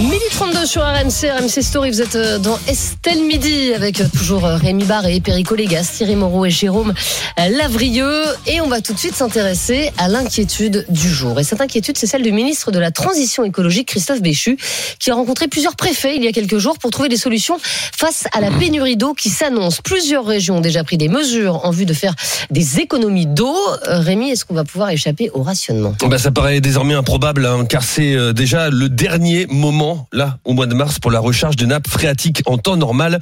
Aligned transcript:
Midi 0.00 0.24
32 0.30 0.66
sur 0.66 0.82
RMC, 0.82 1.30
RMC 1.40 1.62
Story, 1.62 1.90
vous 1.90 2.02
êtes 2.02 2.16
euh, 2.16 2.38
dans 2.38 2.58
Estelle 2.68 3.22
Midi 3.24 3.72
avec 3.72 4.02
euh, 4.02 4.04
toujours 4.14 4.44
euh, 4.44 4.56
Rémi 4.56 4.84
Barré, 4.84 5.20
Perico 5.20 5.54
Légas, 5.54 5.90
Thierry 5.96 6.16
Moreau 6.16 6.44
et 6.44 6.50
Jérôme 6.50 6.92
Lavrieux. 7.38 8.24
Et 8.46 8.60
on 8.60 8.68
va 8.68 8.82
tout 8.82 8.92
de 8.92 8.98
suite 8.98 9.14
s'intéresser 9.14 9.92
à 9.96 10.08
l'inquiétude 10.08 10.84
du 10.90 11.08
jour. 11.08 11.40
Et 11.40 11.44
cette 11.44 11.62
inquiétude, 11.62 11.96
c'est 11.96 12.06
celle 12.06 12.22
du 12.22 12.32
ministre 12.32 12.72
de 12.72 12.78
la 12.78 12.90
Transition 12.90 13.42
écologique, 13.44 13.88
Christophe 13.88 14.20
Béchu, 14.20 14.58
qui 14.98 15.10
a 15.10 15.14
rencontré 15.14 15.48
plusieurs 15.48 15.76
préfets 15.76 16.14
il 16.16 16.24
y 16.24 16.28
a 16.28 16.32
quelques 16.32 16.58
jours 16.58 16.78
pour 16.78 16.90
trouver 16.90 17.08
des 17.08 17.16
solutions 17.16 17.56
face 17.62 18.26
à 18.32 18.40
la 18.40 18.50
pénurie 18.50 18.98
d'eau 18.98 19.14
qui 19.14 19.30
s'annonce. 19.30 19.80
Plusieurs 19.80 20.26
régions 20.26 20.58
ont 20.58 20.62
déjà 20.62 20.84
pris 20.84 20.98
des 20.98 21.08
mesures 21.08 21.64
en 21.64 21.70
vue 21.70 21.86
de 21.86 21.94
faire 21.94 22.14
des 22.50 22.80
économies 22.80 23.26
d'eau. 23.26 23.56
Rémi, 23.86 24.30
est-ce 24.30 24.44
qu'on 24.44 24.54
va 24.54 24.64
pouvoir 24.64 24.90
échapper 24.90 25.30
au 25.32 25.42
rationnement? 25.42 25.94
Bah, 26.06 26.18
Ça 26.18 26.32
paraît 26.32 26.60
désormais 26.60 26.94
improbable, 26.94 27.46
hein, 27.46 27.64
car 27.66 27.82
c'est 27.82 28.34
déjà 28.34 28.68
le 28.68 28.90
dernier 28.90 29.46
moment 29.46 29.85
là, 30.12 30.38
au 30.44 30.52
mois 30.52 30.66
de 30.66 30.74
mars, 30.74 30.98
pour 30.98 31.10
la 31.10 31.20
recharge 31.20 31.56
de 31.56 31.66
nappes 31.66 31.88
phréatiques 31.88 32.42
en 32.46 32.58
temps 32.58 32.76
normal. 32.76 33.20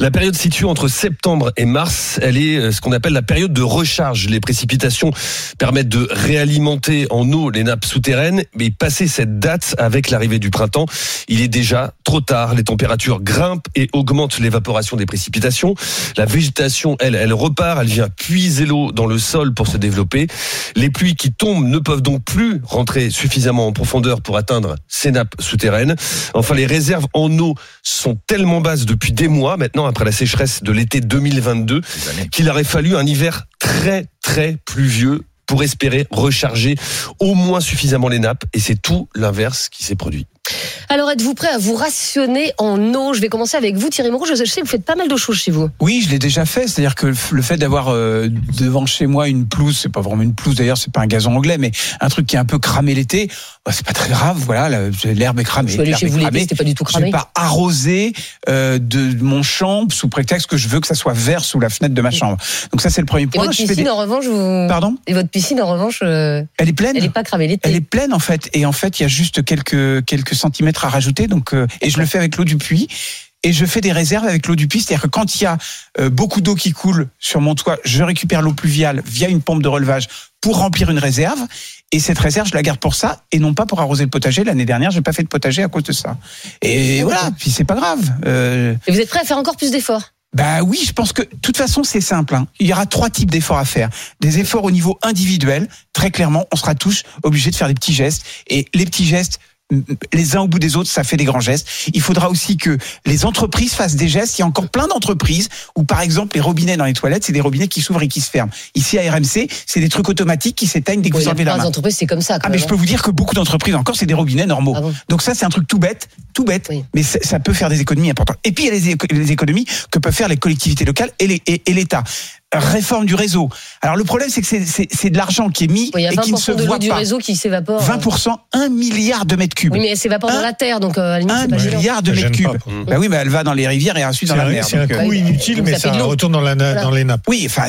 La 0.00 0.10
période 0.10 0.34
située 0.34 0.66
entre 0.66 0.88
septembre 0.88 1.52
et 1.56 1.64
mars, 1.64 2.18
elle 2.22 2.36
est 2.36 2.56
euh, 2.56 2.72
ce 2.72 2.80
qu'on 2.80 2.92
appelle 2.92 3.12
la 3.12 3.22
période 3.22 3.52
de 3.52 3.62
recharge. 3.62 4.28
Les 4.28 4.40
précipitations 4.40 5.12
permettent 5.58 5.88
de 5.88 6.08
réalimenter 6.10 7.06
en 7.10 7.30
eau 7.32 7.50
les 7.50 7.64
nappes 7.64 7.84
souterraines, 7.84 8.44
mais 8.56 8.70
passer 8.70 9.06
cette 9.06 9.38
date 9.38 9.74
avec 9.78 10.10
l'arrivée 10.10 10.38
du 10.38 10.50
printemps, 10.50 10.86
il 11.28 11.40
est 11.40 11.48
déjà 11.48 11.94
trop 12.04 12.20
tard. 12.20 12.54
Les 12.54 12.64
températures 12.64 13.22
grimpent 13.22 13.66
et 13.74 13.88
augmentent 13.92 14.38
l'évaporation 14.38 14.96
des 14.96 15.06
précipitations. 15.06 15.74
La 16.16 16.24
végétation, 16.24 16.96
elle, 17.00 17.14
elle 17.14 17.32
repart, 17.32 17.78
elle 17.80 17.88
vient 17.88 18.08
puiser 18.08 18.66
l'eau 18.66 18.92
dans 18.92 19.06
le 19.06 19.18
sol 19.18 19.54
pour 19.54 19.68
se 19.68 19.76
développer. 19.76 20.26
Les 20.76 20.90
pluies 20.90 21.14
qui 21.14 21.32
tombent 21.32 21.66
ne 21.66 21.78
peuvent 21.78 22.02
donc 22.02 22.24
plus 22.24 22.60
rentrer 22.64 23.10
suffisamment 23.10 23.66
en 23.68 23.72
profondeur 23.72 24.20
pour 24.20 24.36
atteindre 24.36 24.76
ces 24.88 25.10
nappes 25.10 25.34
souterraines. 25.38 25.93
Enfin, 26.34 26.54
les 26.54 26.66
réserves 26.66 27.06
en 27.12 27.36
eau 27.38 27.54
sont 27.82 28.18
tellement 28.26 28.60
basses 28.60 28.86
depuis 28.86 29.12
des 29.12 29.28
mois 29.28 29.56
maintenant, 29.56 29.86
après 29.86 30.04
la 30.04 30.12
sécheresse 30.12 30.62
de 30.62 30.72
l'été 30.72 31.00
2022, 31.00 31.80
qu'il 32.30 32.48
aurait 32.48 32.64
fallu 32.64 32.96
un 32.96 33.06
hiver 33.06 33.46
très, 33.58 34.06
très 34.22 34.58
pluvieux 34.64 35.22
pour 35.46 35.62
espérer 35.62 36.06
recharger 36.10 36.76
au 37.20 37.34
moins 37.34 37.60
suffisamment 37.60 38.08
les 38.08 38.18
nappes. 38.18 38.44
Et 38.52 38.60
c'est 38.60 38.80
tout 38.80 39.08
l'inverse 39.14 39.68
qui 39.68 39.84
s'est 39.84 39.96
produit. 39.96 40.26
Alors, 40.88 41.10
êtes-vous 41.10 41.34
prêt 41.34 41.48
à 41.48 41.58
vous 41.58 41.74
rationner 41.74 42.52
en 42.58 42.94
eau? 42.94 43.14
Je 43.14 43.20
vais 43.20 43.28
commencer 43.28 43.56
avec 43.56 43.76
vous, 43.76 43.88
Thierry 43.88 44.10
Moreau. 44.10 44.26
Je 44.26 44.34
sais 44.44 44.60
que 44.60 44.66
vous 44.66 44.70
faites 44.70 44.84
pas 44.84 44.94
mal 44.94 45.08
de 45.08 45.16
choses 45.16 45.36
chez 45.36 45.50
vous. 45.50 45.70
Oui, 45.80 46.02
je 46.04 46.10
l'ai 46.10 46.18
déjà 46.18 46.44
fait. 46.44 46.68
C'est-à-dire 46.68 46.94
que 46.94 47.12
le 47.30 47.42
fait 47.42 47.56
d'avoir 47.56 47.88
euh, 47.88 48.28
devant 48.58 48.86
chez 48.86 49.06
moi 49.06 49.28
une 49.28 49.46
pelouse, 49.46 49.78
c'est 49.80 49.88
pas 49.88 50.02
vraiment 50.02 50.22
une 50.22 50.34
pelouse 50.34 50.54
d'ailleurs, 50.54 50.78
c'est 50.78 50.92
pas 50.92 51.00
un 51.00 51.06
gazon 51.06 51.34
anglais, 51.34 51.58
mais 51.58 51.72
un 52.00 52.08
truc 52.08 52.26
qui 52.26 52.36
est 52.36 52.38
un 52.38 52.44
peu 52.44 52.58
cramé 52.58 52.94
l'été, 52.94 53.30
bah, 53.64 53.72
c'est 53.72 53.86
pas 53.86 53.92
très 53.92 54.10
grave. 54.10 54.36
Voilà, 54.44 54.88
l'herbe 55.04 55.40
est 55.40 55.44
cramée. 55.44 55.70
Je 55.70 55.78
vais 55.78 55.82
aller 55.84 55.94
chez 55.94 56.06
vous 56.06 56.18
l'été, 56.18 56.40
c'était 56.40 56.54
pas 56.54 56.64
du 56.64 56.74
tout 56.74 56.84
cramé. 56.84 57.06
Je 57.06 57.12
vais 57.12 57.18
pas 57.18 57.30
arroser 57.34 58.12
euh, 58.48 58.78
de 58.78 59.22
mon 59.22 59.42
champ 59.42 59.86
sous 59.90 60.08
prétexte 60.08 60.46
que 60.46 60.56
je 60.56 60.68
veux 60.68 60.80
que 60.80 60.86
ça 60.86 60.94
soit 60.94 61.14
vert 61.14 61.44
sous 61.44 61.58
la 61.58 61.70
fenêtre 61.70 61.94
de 61.94 62.02
ma 62.02 62.10
chambre. 62.10 62.36
Donc 62.70 62.82
ça, 62.82 62.90
c'est 62.90 63.00
le 63.00 63.06
premier 63.06 63.26
point. 63.26 63.44
Et 63.44 63.46
votre 63.46 63.56
piscine, 63.56 63.88
en 63.88 63.96
revanche, 63.96 64.26
vous... 64.26 64.68
Pardon? 64.68 64.96
Et 65.06 65.14
votre 65.14 65.30
piscine, 65.30 65.60
en 65.60 65.72
revanche, 65.72 66.00
euh, 66.02 66.42
elle 66.58 66.68
est 66.68 66.72
pleine. 66.74 66.96
Elle 66.96 67.04
est 67.04 67.08
pas 67.08 67.24
cramée 67.24 67.48
l'été. 67.48 67.68
Elle 67.68 67.76
est 67.76 67.80
pleine 67.80 68.12
en 68.12 68.18
fait, 68.18 68.50
et 68.52 68.66
en 68.66 68.72
fait, 68.72 69.00
il 69.00 69.04
y 69.04 69.06
a 69.06 69.08
juste 69.08 69.44
quelques 69.44 70.04
quelques 70.04 70.33
centimètres 70.34 70.84
à 70.84 70.88
rajouter. 70.88 71.26
Donc, 71.26 71.54
euh, 71.54 71.66
et 71.80 71.90
je 71.90 71.98
le 71.98 72.06
fais 72.06 72.18
avec 72.18 72.36
l'eau 72.36 72.44
du 72.44 72.56
puits 72.56 72.88
et 73.42 73.52
je 73.52 73.66
fais 73.66 73.80
des 73.80 73.92
réserves 73.92 74.26
avec 74.26 74.46
l'eau 74.46 74.56
du 74.56 74.68
puits. 74.68 74.80
C'est-à-dire 74.80 75.02
que 75.02 75.08
quand 75.08 75.36
il 75.36 75.42
y 75.42 75.46
a 75.46 75.58
euh, 76.00 76.10
beaucoup 76.10 76.40
d'eau 76.40 76.54
qui 76.54 76.72
coule 76.72 77.08
sur 77.18 77.40
mon 77.40 77.54
toit, 77.54 77.78
je 77.84 78.02
récupère 78.02 78.42
l'eau 78.42 78.54
pluviale 78.54 79.02
via 79.06 79.28
une 79.28 79.42
pompe 79.42 79.62
de 79.62 79.68
relevage 79.68 80.08
pour 80.40 80.58
remplir 80.58 80.90
une 80.90 80.98
réserve. 80.98 81.40
Et 81.92 82.00
cette 82.00 82.18
réserve, 82.18 82.48
je 82.48 82.54
la 82.54 82.62
garde 82.62 82.80
pour 82.80 82.94
ça 82.94 83.22
et 83.30 83.38
non 83.38 83.54
pas 83.54 83.66
pour 83.66 83.80
arroser 83.80 84.04
le 84.04 84.10
potager. 84.10 84.42
L'année 84.44 84.64
dernière, 84.64 84.90
j'ai 84.90 85.02
pas 85.02 85.12
fait 85.12 85.22
de 85.22 85.28
potager 85.28 85.62
à 85.62 85.68
cause 85.68 85.84
de 85.84 85.92
ça. 85.92 86.16
Et 86.60 87.02
voilà, 87.02 87.30
puis 87.38 87.50
c'est 87.50 87.64
pas 87.64 87.76
grave. 87.76 88.00
Euh... 88.26 88.74
Et 88.86 88.92
vous 88.92 88.98
êtes 88.98 89.08
prêt 89.08 89.20
à 89.20 89.24
faire 89.24 89.38
encore 89.38 89.56
plus 89.56 89.70
d'efforts? 89.70 90.10
Bah 90.34 90.62
oui, 90.62 90.82
je 90.84 90.92
pense 90.92 91.12
que 91.12 91.22
de 91.22 91.28
toute 91.40 91.56
façon 91.56 91.84
c'est 91.84 92.00
simple. 92.00 92.34
Hein. 92.34 92.48
Il 92.58 92.66
y 92.66 92.72
aura 92.72 92.86
trois 92.86 93.08
types 93.08 93.30
d'efforts 93.30 93.58
à 93.58 93.64
faire. 93.64 93.88
Des 94.20 94.40
efforts 94.40 94.64
au 94.64 94.72
niveau 94.72 94.98
individuel. 95.02 95.68
Très 95.92 96.10
clairement, 96.10 96.46
on 96.52 96.56
sera 96.56 96.74
tous 96.74 97.04
obligés 97.22 97.52
de 97.52 97.56
faire 97.56 97.68
des 97.68 97.74
petits 97.74 97.94
gestes. 97.94 98.24
Et 98.48 98.66
les 98.74 98.84
petits 98.84 99.06
gestes, 99.06 99.38
les 100.12 100.36
uns 100.36 100.40
au 100.40 100.48
bout 100.48 100.58
des 100.58 100.76
autres, 100.76 100.90
ça 100.90 101.04
fait 101.04 101.16
des 101.16 101.24
grands 101.24 101.40
gestes. 101.40 101.66
Il 101.94 102.00
faudra 102.02 102.28
aussi 102.28 102.56
que 102.56 102.76
les 103.06 103.24
entreprises 103.24 103.72
fassent 103.72 103.96
des 103.96 104.08
gestes. 104.08 104.38
Il 104.38 104.42
y 104.42 104.44
a 104.44 104.46
encore 104.46 104.68
plein 104.68 104.86
d'entreprises 104.86 105.48
où, 105.74 105.84
par 105.84 106.00
exemple, 106.00 106.36
les 106.36 106.40
robinets 106.40 106.76
dans 106.76 106.84
les 106.84 106.92
toilettes, 106.92 107.24
c'est 107.24 107.32
des 107.32 107.40
robinets 107.40 107.68
qui 107.68 107.80
s'ouvrent 107.80 108.02
et 108.02 108.08
qui 108.08 108.20
se 108.20 108.30
ferment. 108.30 108.52
Ici, 108.74 108.98
à 108.98 109.10
RMC, 109.10 109.48
c'est 109.66 109.80
des 109.80 109.88
trucs 109.88 110.08
automatiques 110.08 110.56
qui 110.56 110.66
s'éteignent 110.66 111.00
dès 111.00 111.10
que 111.10 111.16
vous 111.16 111.28
enlevez 111.28 111.44
la 111.44 111.56
main. 111.56 111.64
entreprises, 111.64 111.96
c'est 111.96 112.06
comme 112.06 112.20
ça. 112.20 112.38
ah, 112.42 112.48
mais 112.50 112.58
je 112.58 112.66
peux 112.66 112.74
vous 112.74 112.86
dire 112.86 113.02
que 113.02 113.10
beaucoup 113.10 113.34
d'entreprises 113.34 113.74
encore, 113.74 113.96
c'est 113.96 114.06
des 114.06 114.14
robinets 114.14 114.46
normaux. 114.46 114.74
Ah 114.76 114.82
Donc 115.08 115.22
ça, 115.22 115.34
c'est 115.34 115.46
un 115.46 115.50
truc 115.50 115.66
tout 115.66 115.78
bête, 115.78 116.08
tout 116.34 116.44
bête, 116.44 116.70
mais 116.94 117.02
ça 117.02 117.40
peut 117.40 117.54
faire 117.54 117.70
des 117.70 117.80
économies 117.80 118.10
importantes. 118.10 118.38
Et 118.44 118.52
puis, 118.52 118.64
il 118.64 118.66
y 118.66 118.70
a 118.70 118.96
les, 119.12 119.32
économies 119.32 119.66
que 119.90 119.98
peuvent 119.98 120.14
faire 120.14 120.28
les 120.28 120.36
collectivités 120.36 120.84
locales 120.84 121.10
et 121.18 121.72
l'État 121.72 122.04
réforme 122.52 123.06
du 123.06 123.14
réseau. 123.14 123.48
Alors 123.82 123.96
le 123.96 124.04
problème, 124.04 124.28
c'est 124.30 124.40
que 124.40 124.46
c'est 124.46 125.10
de 125.10 125.16
l'argent 125.16 125.48
qui 125.48 125.64
est 125.64 125.68
mis 125.68 125.90
et 125.96 126.16
qui 126.18 126.32
ne 126.32 126.36
se 126.36 126.52
voit 126.52 126.78
du 126.78 126.90
réseau 126.90 127.18
qui 127.18 127.36
s'évapore. 127.36 127.82
20%, 127.82 128.36
1 128.52 128.68
milliard 128.68 129.26
de 129.26 129.36
mètres 129.36 129.54
cubes. 129.54 129.72
Oui, 129.72 129.80
mais 129.80 129.88
elle 129.90 129.96
s'évapore 129.96 130.30
dans 130.30 130.40
la 130.40 130.52
terre, 130.52 130.80
donc 130.80 130.98
euh, 130.98 131.14
à 131.14 131.18
la 131.18 131.46
limite, 131.46 131.52
1 131.52 131.76
milliard 131.76 132.02
de 132.02 132.12
mètres 132.12 132.30
cubes. 132.30 132.58
Bah 132.86 132.96
oui, 132.98 133.08
mais 133.08 133.16
elle 133.16 133.28
va 133.28 133.44
dans 133.44 133.54
les 133.54 133.66
rivières 133.66 133.96
et 133.96 134.04
ensuite 134.04 134.28
dans 134.28 134.36
la 134.36 134.46
mer. 134.46 134.64
C'est 134.64 134.78
un 134.78 134.86
coût 134.86 135.12
inutile, 135.12 135.62
mais 135.62 135.78
ça, 135.78 135.92
retourne 135.92 136.32
dans, 136.32 136.40
la, 136.40 136.54
dans 136.54 136.90
les 136.90 137.04
nappes. 137.04 137.22
Oui, 137.28 137.44
enfin, 137.46 137.66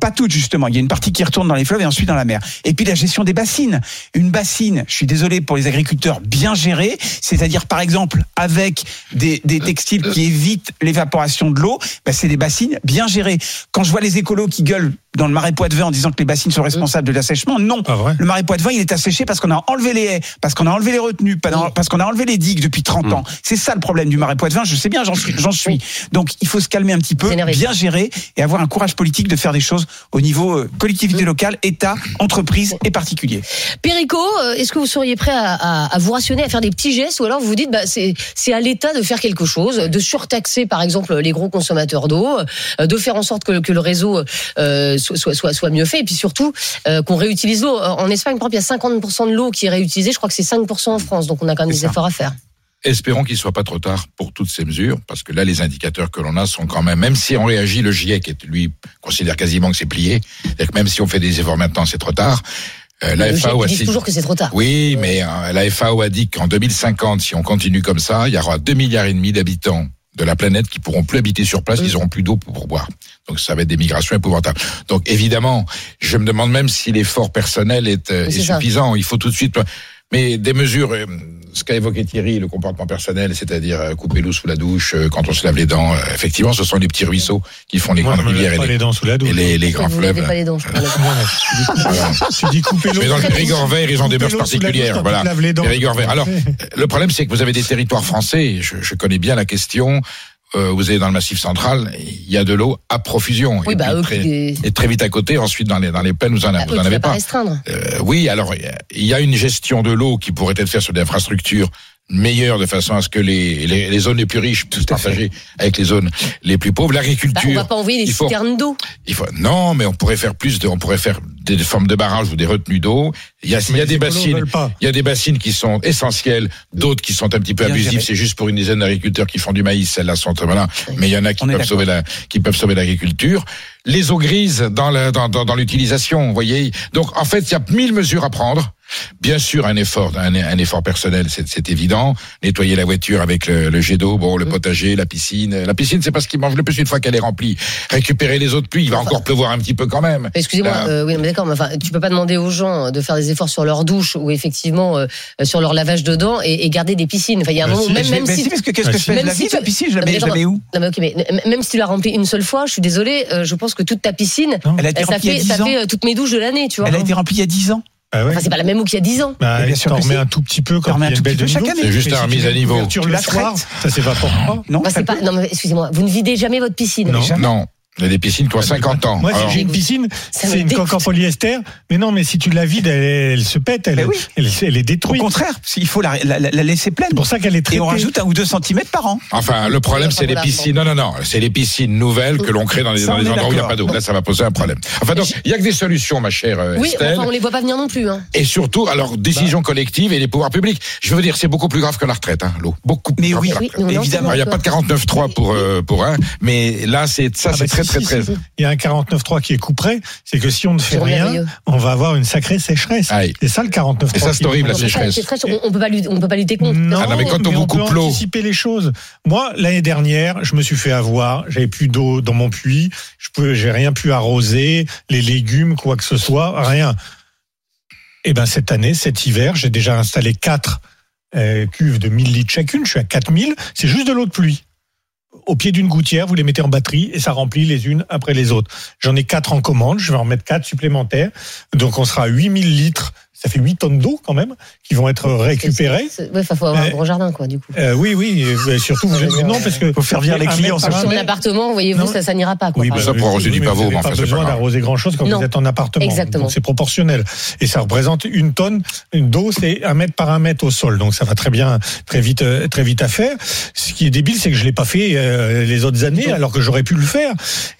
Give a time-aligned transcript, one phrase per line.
[0.00, 0.68] pas tout justement.
[0.68, 2.40] Il y a une partie qui retourne dans les fleuves et ensuite dans la mer.
[2.64, 3.80] Et puis la gestion des bassines.
[4.14, 9.40] Une bassine, je suis désolé pour les agriculteurs, bien gérée, c'est-à-dire par exemple avec des,
[9.44, 13.38] des textiles qui évitent l'évaporation de l'eau, bah, c'est des bassines bien gérées.
[13.72, 16.24] Quand je vois les écolos qui gueulent dans le marais Poitevin en disant que les
[16.24, 17.58] bassines sont responsables de l'assèchement.
[17.58, 17.82] Non.
[18.18, 20.70] le marais Poitevin, il est asséché parce qu'on a enlevé les haies, parce qu'on a
[20.70, 23.12] enlevé les retenues, parce qu'on a enlevé les digues depuis 30 mm.
[23.12, 23.24] ans.
[23.42, 24.62] C'est ça le problème du marais Poitevin.
[24.64, 25.80] Je sais bien, j'en suis, j'en suis.
[26.12, 29.28] Donc, il faut se calmer un petit peu, bien gérer et avoir un courage politique
[29.28, 33.42] de faire des choses au niveau euh, collectivité locale, État, entreprise et particulier.
[33.82, 36.92] Perico, euh, est-ce que vous seriez prêt à, à, vous rationner, à faire des petits
[36.92, 39.76] gestes ou alors vous vous dites, bah, c'est, c'est à l'État de faire quelque chose,
[39.76, 42.38] de surtaxer par exemple les gros consommateurs d'eau,
[42.80, 44.22] euh, de faire en sorte que, que le réseau
[44.58, 46.00] euh, soit, soit, soit, mieux fait.
[46.00, 46.52] Et puis surtout,
[46.86, 47.78] euh, qu'on réutilise l'eau.
[47.78, 50.12] En Espagne, par exemple, il y a 50% de l'eau qui est réutilisée.
[50.12, 51.26] Je crois que c'est 5% en France.
[51.26, 52.32] Donc on a quand même des efforts à faire.
[52.82, 55.60] Espérons qu'il ne soit pas trop tard pour toutes ces mesures, parce que là, les
[55.60, 59.36] indicateurs que l'on a sont quand même, même si on réagit, le GIEC, lui, considère
[59.36, 60.20] quasiment que c'est plié,
[60.58, 62.42] que même si on fait des efforts maintenant, c'est trop tard.
[63.02, 64.50] Euh, la FAO a dit toujours que c'est trop tard.
[64.52, 68.34] Oui, mais euh, la FAO a dit qu'en 2050, si on continue comme ça, il
[68.34, 69.86] y aura 2 milliards et demi d'habitants
[70.20, 72.88] de la planète qui pourront plus habiter sur place, ils auront plus d'eau pour boire.
[73.26, 74.60] Donc ça va être des migrations épouvantables.
[74.88, 75.64] Donc évidemment,
[75.98, 78.94] je me demande même si l'effort personnel est, euh, est suffisant.
[78.94, 79.58] Il faut tout de suite
[80.12, 81.06] Mais des mesures, euh,
[81.52, 85.08] ce qu'a évoqué Thierry, le comportement personnel, c'est-à-dire euh, couper l'eau sous la douche, euh,
[85.08, 87.92] quand on se lave les dents, euh, effectivement, ce sont les petits ruisseaux qui font
[87.92, 89.30] les Moi, grandes rivières et les, les dents sous la douche.
[89.30, 90.26] et les, les grands fleuves.
[90.26, 90.80] pas les dents, je crois.
[90.80, 92.10] Voilà.
[92.36, 93.00] Tu dis couper l'eau.
[93.02, 94.56] Mais dans le Périgord vert, ils ont des mœurs douche
[95.02, 95.22] Voilà.
[95.38, 95.62] les dents.
[95.62, 96.10] Périgord vert.
[96.10, 96.26] Alors,
[96.76, 98.58] le problème, c'est que vous avez des territoires français.
[98.60, 100.00] Je, je connais bien la question.
[100.56, 103.60] Euh, vous avez dans le Massif central, il y a de l'eau à profusion.
[103.66, 106.12] Oui, et, bah, très, qui- et très vite à côté, ensuite dans les dans les
[106.12, 107.14] plaines, vous en, Ah, vous eux, en tu avez pas pas.
[107.14, 107.56] restreindre.
[107.68, 108.52] Euh, oui, alors
[108.92, 111.70] il y a une gestion de l'eau qui pourrait être faite sur des infrastructures
[112.10, 115.30] meilleures de façon à ce que les, les, les zones les plus riches puissent partager
[115.58, 116.10] avec les zones
[116.42, 116.88] les plus pauvres.
[116.92, 118.76] Bah, on L'agriculture, va pas envoyer des il faut- citernes d'eau.
[119.06, 121.86] il faut non, mais on pourrait faire plus de, on pourrait faire des, des formes
[121.86, 123.12] de barrages ou des retenues d'eau.
[123.42, 124.44] Il y a, il y a des bassines,
[124.80, 127.74] il y a des bassines qui sont essentielles, d'autres qui sont un petit peu Bien
[127.74, 127.92] abusifs.
[127.92, 128.04] géré.
[128.04, 130.68] C'est juste pour une dizaine d'agriculteurs qui font du maïs, celles-là sont très malins.
[130.98, 133.44] Mais il y en a qui On peuvent sauver la, qui peuvent sauver l'agriculture.
[133.86, 136.70] Les eaux grises dans la, dans, dans, dans l'utilisation, vous voyez.
[136.92, 138.74] Donc en fait, il y a mille mesures à prendre.
[139.20, 142.14] Bien sûr, un effort, un, un effort personnel, c'est évident.
[142.42, 145.64] Nettoyer la voiture avec le, le jet d'eau, bon, le potager, la piscine.
[145.64, 147.56] La piscine, c'est parce qu'il mange le plus une fois qu'elle est remplie.
[147.90, 150.30] Récupérer les eaux de pluie, il va encore pleuvoir un petit peu quand même.
[150.34, 150.86] Excusez-moi, Là.
[150.88, 153.30] euh, oui, mais d'accord, mais enfin, tu peux pas demander aux gens de faire des
[153.30, 155.06] efforts sur leur douche ou effectivement euh,
[155.42, 157.40] sur leur lavage de dents et, et garder des piscines.
[157.42, 158.62] Enfin, il y a un Bah, moment, si, même, Mais même mais si, si, parce
[158.62, 159.86] que qu'est-ce que je fais de la si vie, tu- la piscine?
[159.90, 160.60] Je la Non, mais mets, je la attends, mets où?
[160.74, 162.82] non mais ok, mais m- même si tu l'as remplie une seule fois, je suis
[162.82, 164.76] désolée, euh, je pense que toute ta piscine, Non.
[164.78, 165.66] Elle a été ça remplie il y a fait, 10 ça ans.
[165.66, 166.88] fait euh, toutes mes douches de l'année, tu vois.
[166.88, 167.82] Elle a été remplie il y a 10 ans.
[168.12, 168.32] Ah ouais.
[168.32, 169.34] Enfin, c'est pas la même eau qu'il y a 10 ans.
[169.38, 171.14] Bah, bien sûr remets un tout petit peu quand année.
[171.80, 172.86] C'est juste la remise à niveau.
[172.86, 174.62] Tu le la soir, ça s'évapore pas.
[174.68, 177.10] Non, Moi, c'est pas, non, mais excusez-moi, vous ne videz jamais votre piscine.
[177.10, 177.20] Non.
[177.38, 177.66] Non,
[177.98, 179.16] il y a des piscines qui ont 50 ans.
[179.18, 181.58] Moi, si Alors, j'ai une piscine, c'est une coque en polyester.
[181.90, 184.16] Mais non, mais si tu la vides, elle, elle se pète, elle, Mais oui.
[184.36, 185.20] elle, elle est Au détruite.
[185.20, 187.08] contraire, il faut la, la- la- la laisser pleine.
[187.10, 187.78] C'est pour ça qu'elle est traitée.
[187.78, 189.18] Et on rajoute un ou deux centimètres par an.
[189.32, 190.74] Enfin, le problème, c'est les piscines.
[190.76, 193.18] Non, non, non, c'est les piscines nouvelles que l'on crée dans les, Ça, dans on
[193.18, 193.86] les est endroits où il n'y a pas d'eau.
[193.92, 194.78] Là, ça va poser un problème.
[195.02, 197.18] Enfin, donc, il y a que des solutions, ma chère euh, Oui, Estelle.
[197.18, 198.08] enfin, on les voit pas venir non plus.
[198.08, 198.22] Hein.
[198.34, 200.80] Et surtout, alors, décision collective et les pouvoirs publics.
[201.02, 202.74] Je veux dire, c'est beaucoup plus grave que la retraite, hein, l'eau.
[202.84, 203.96] Beaucoup plus Mais grave oui, que la Oui, retraite.
[204.04, 204.32] évidemment.
[204.32, 207.56] Il n'y a pas de 49.3 pour, euh, pour un, mais là, c'est, ça, Ah
[207.56, 208.34] c'est bah, très, si, très, si, très.
[208.34, 208.46] si, si.
[208.58, 210.00] Il y a un 49.3 qui est couperé.
[210.24, 213.10] C'est que si on ne fait rien, on va avoir une sacrée sécheresse.
[213.40, 214.16] C'est ça le 49.3.
[214.16, 215.20] Et ça, c'est horrible, la sécheresse.
[215.44, 216.78] On, on peut pas lutter, on peut pas lutter contre.
[216.78, 218.06] Non, Ah non, mais quand on vous peut coupe l'eau.
[218.06, 218.92] anticiper les choses.
[219.26, 221.44] Moi, l'année dernière, je me suis fait avoir.
[221.48, 222.90] J'avais plus d'eau dans mon puits.
[223.18, 226.94] Je j'ai rien pu arroser, les légumes, quoi que ce soit, rien.
[228.24, 230.80] Et ben cette année, cet hiver, j'ai déjà installé quatre
[231.34, 232.84] euh, cuves de 1000 litres chacune.
[232.84, 233.54] Je suis à 4000.
[233.74, 234.64] C'est juste de l'eau de pluie.
[235.46, 238.34] Au pied d'une gouttière, vous les mettez en batterie et ça remplit les unes après
[238.34, 238.70] les autres.
[238.98, 240.00] J'en ai quatre en commande.
[240.00, 241.30] Je vais en mettre quatre supplémentaires.
[241.72, 243.12] Donc on sera à 8000 litres.
[243.42, 244.54] Ça fait 8 tonnes d'eau quand même
[244.86, 246.08] qui vont être récupérées.
[246.18, 247.72] Ouais, enfin, faut avoir un Euh, gros jardin, quoi, du coup.
[247.78, 250.78] Euh, oui, oui, et surtout, vous mais non, parce que Faut faire venir les clients.
[250.78, 252.82] Sur un appartement, voyez-vous, ça, ça n'ira pas, quoi.
[252.82, 255.16] Oui, bah, Ça, pour arroser oui, du pavot, vous n'avez pas besoin d'arroser grand chose
[255.16, 255.38] quand Non.
[255.38, 256.04] vous êtes en appartement.
[256.04, 256.44] Exactement.
[256.44, 257.24] Donc c'est proportionnel.
[257.62, 258.82] Et ça représente une tonne
[259.14, 260.98] d'eau, c'est un mètre par un mètre au sol.
[260.98, 263.36] Donc ça va très bien, très vite, euh, très vite à faire.
[263.74, 266.52] Ce qui est débile, c'est que je l'ai pas fait euh, les autres années, alors
[266.52, 267.32] que j'aurais pu le faire.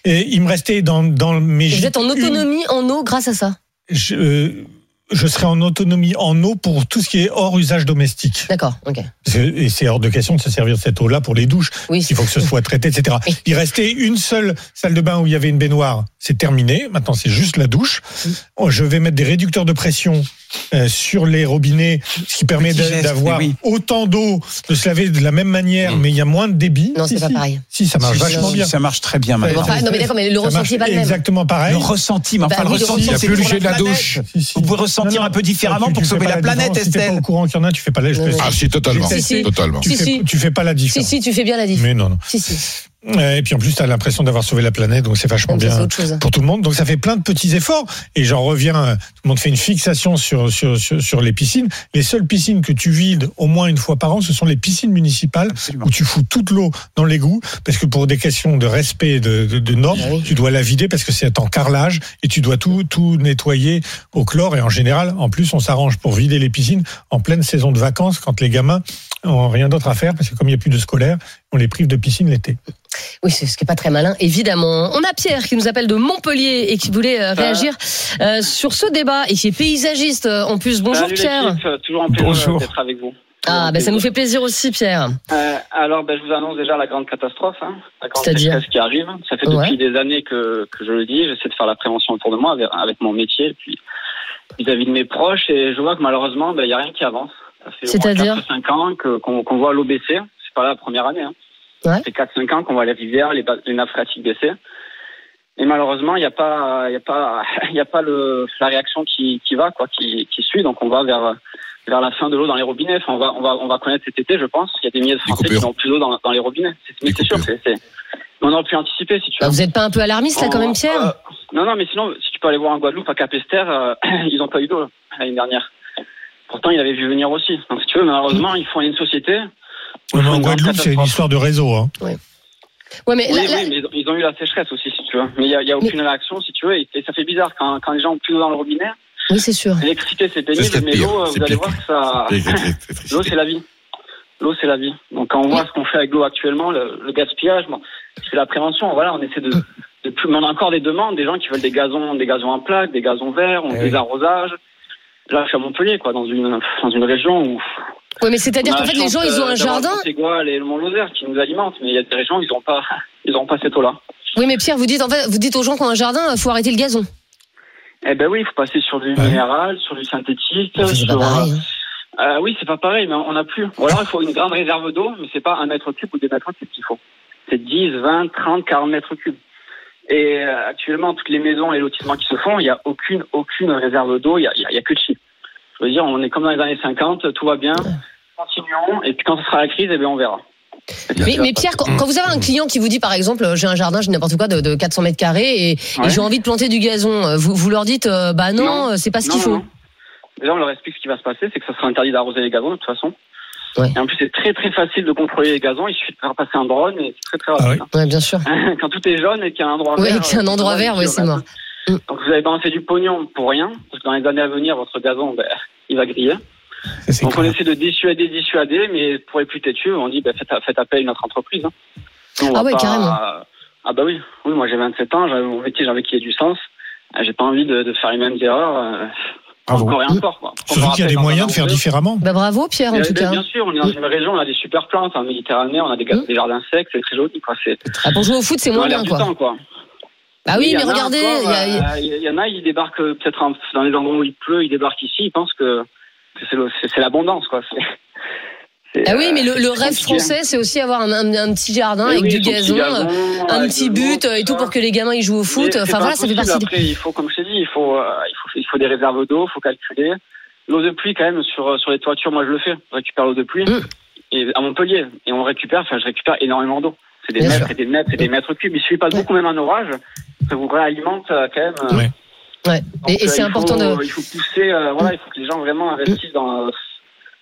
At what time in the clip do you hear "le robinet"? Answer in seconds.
138.50-138.90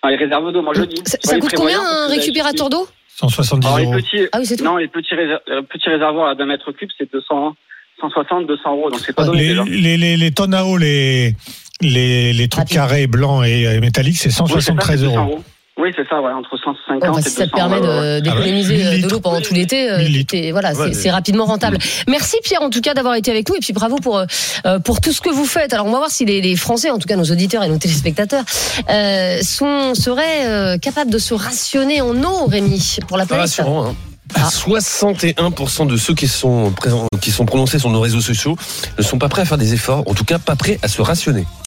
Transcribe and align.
dans 0.03 0.09
les 0.09 0.15
réserves 0.15 0.51
d'eau. 0.53 0.61
Moi 0.61 0.73
je 0.75 0.83
dis. 0.83 1.01
Ça, 1.05 1.17
ça 1.21 1.39
coûte 1.39 1.53
combien 1.55 1.79
un 1.81 2.07
récupérateur 2.07 2.69
d'eau 2.69 2.87
170 3.17 3.65
alors, 3.67 3.77
les 3.79 3.83
euros. 3.85 3.93
petits, 3.95 4.27
Ah 4.31 4.37
oui, 4.39 4.45
c'est 4.45 4.55
tout. 4.55 4.63
non, 4.63 4.77
les 4.77 4.87
petits, 4.87 5.13
réser- 5.13 5.39
euh, 5.49 5.61
petits 5.63 5.89
réservoirs 5.89 6.29
à 6.29 6.35
2 6.35 6.45
mètres 6.45 6.71
cubes, 6.71 6.89
c'est 6.97 7.11
200, 7.11 7.53
160, 7.99 8.47
200 8.47 8.71
euros. 8.77 8.89
Donc 8.91 9.01
c'est 9.01 9.11
pas 9.13 9.23
Ouais. 9.23 9.27
donné 9.29 9.41
Les, 9.41 9.49
déjà. 9.49 9.63
les, 9.65 9.97
les, 9.97 10.15
les 10.17 10.31
tonnes 10.31 10.53
à 10.53 10.63
eau, 10.65 10.77
les, 10.77 11.35
les, 11.81 12.31
les 12.31 12.47
trucs 12.47 12.61
Rapide. 12.61 12.75
carrés, 12.77 13.07
blancs 13.07 13.43
et 13.45 13.77
métalliques, 13.81 14.15
c'est 14.17 14.29
Oui, 14.29 14.33
c'est 14.33 14.37
ça, 14.37 14.45
173 14.47 14.99
c'est 15.01 15.05
200 15.07 15.25
euros. 15.25 15.43
Oui, 15.79 15.89
c'est 15.95 16.07
ça, 16.09 16.19
ouais, 16.21 16.31
entre 16.33 16.57
150 16.57 16.99
Bon, 16.99 17.13
bah, 17.13 17.19
et 17.19 17.21
si 17.21 17.29
200 17.29 17.37
ça 17.39 17.47
te 17.47 17.55
permet 17.55 17.79
de- 17.79 18.19
d'économiser 18.19 18.81
Ah 18.85 18.89
ouais. 18.89 18.97
euh, 18.97 19.01
de 19.07 19.09
l'eau 19.09 19.19
pendant 19.21 19.39
tout 19.41 19.53
l'été, 19.53 19.89
euh, 19.89 20.51
voilà, 20.51 20.73
c'est 20.73 20.79
Ouais, 20.81 20.93
c'est 20.93 21.09
rapidement 21.09 21.45
rentable. 21.45 21.77
Merci 22.07 22.37
Pierre 22.43 22.61
en 22.61 22.69
tout 22.69 22.81
cas 22.81 22.93
d'avoir 22.93 23.15
été 23.15 23.31
avec 23.31 23.47
nous 23.49 23.55
et 23.55 23.59
puis 23.59 23.71
bravo 23.73 23.95
pour 23.97 24.17
euh, 24.19 24.79
pour 24.79 24.99
tout 24.99 25.11
ce 25.13 25.21
que 25.21 25.29
vous 25.29 25.45
faites. 25.45 25.73
Alors 25.73 25.85
on 25.85 25.91
va 25.91 25.99
voir 25.99 26.09
si 26.11 26.25
les, 26.25 26.41
les 26.41 26.55
Français, 26.57 26.89
en 26.89 26.97
tout 26.99 27.07
cas 27.07 27.15
nos 27.15 27.23
auditeurs 27.31 27.63
et 27.63 27.69
nos 27.69 27.77
téléspectateurs, 27.77 28.43
euh, 28.89 29.41
sont 29.41 29.95
seraient 29.95 30.45
euh, 30.47 30.77
capables 30.77 31.11
de 31.11 31.17
se 31.17 31.33
rationner 31.33 32.01
en 32.01 32.15
eau, 32.23 32.45
Rémi, 32.47 32.97
pour 33.07 33.17
la 33.17 33.25
planète. 33.25 33.43
rassurant. 33.47 33.85
Hein. 33.87 33.95
Ah. 34.35 34.47
61% 34.51 35.87
de 35.87 35.97
ceux 35.97 36.13
qui 36.13 36.27
sont, 36.27 36.71
présents, 36.71 37.07
qui 37.19 37.31
sont 37.31 37.45
prononcés 37.45 37.79
sur 37.79 37.89
nos 37.89 37.99
réseaux 37.99 38.21
sociaux 38.21 38.55
ne 38.97 39.03
sont 39.03 39.17
pas 39.17 39.27
prêts 39.27 39.41
à 39.41 39.45
faire 39.45 39.57
des 39.57 39.73
efforts, 39.73 40.03
en 40.07 40.13
tout 40.13 40.23
cas 40.25 40.37
pas 40.37 40.55
prêts 40.55 40.77
à 40.83 40.87
se 40.87 41.01
rationner. 41.01 41.45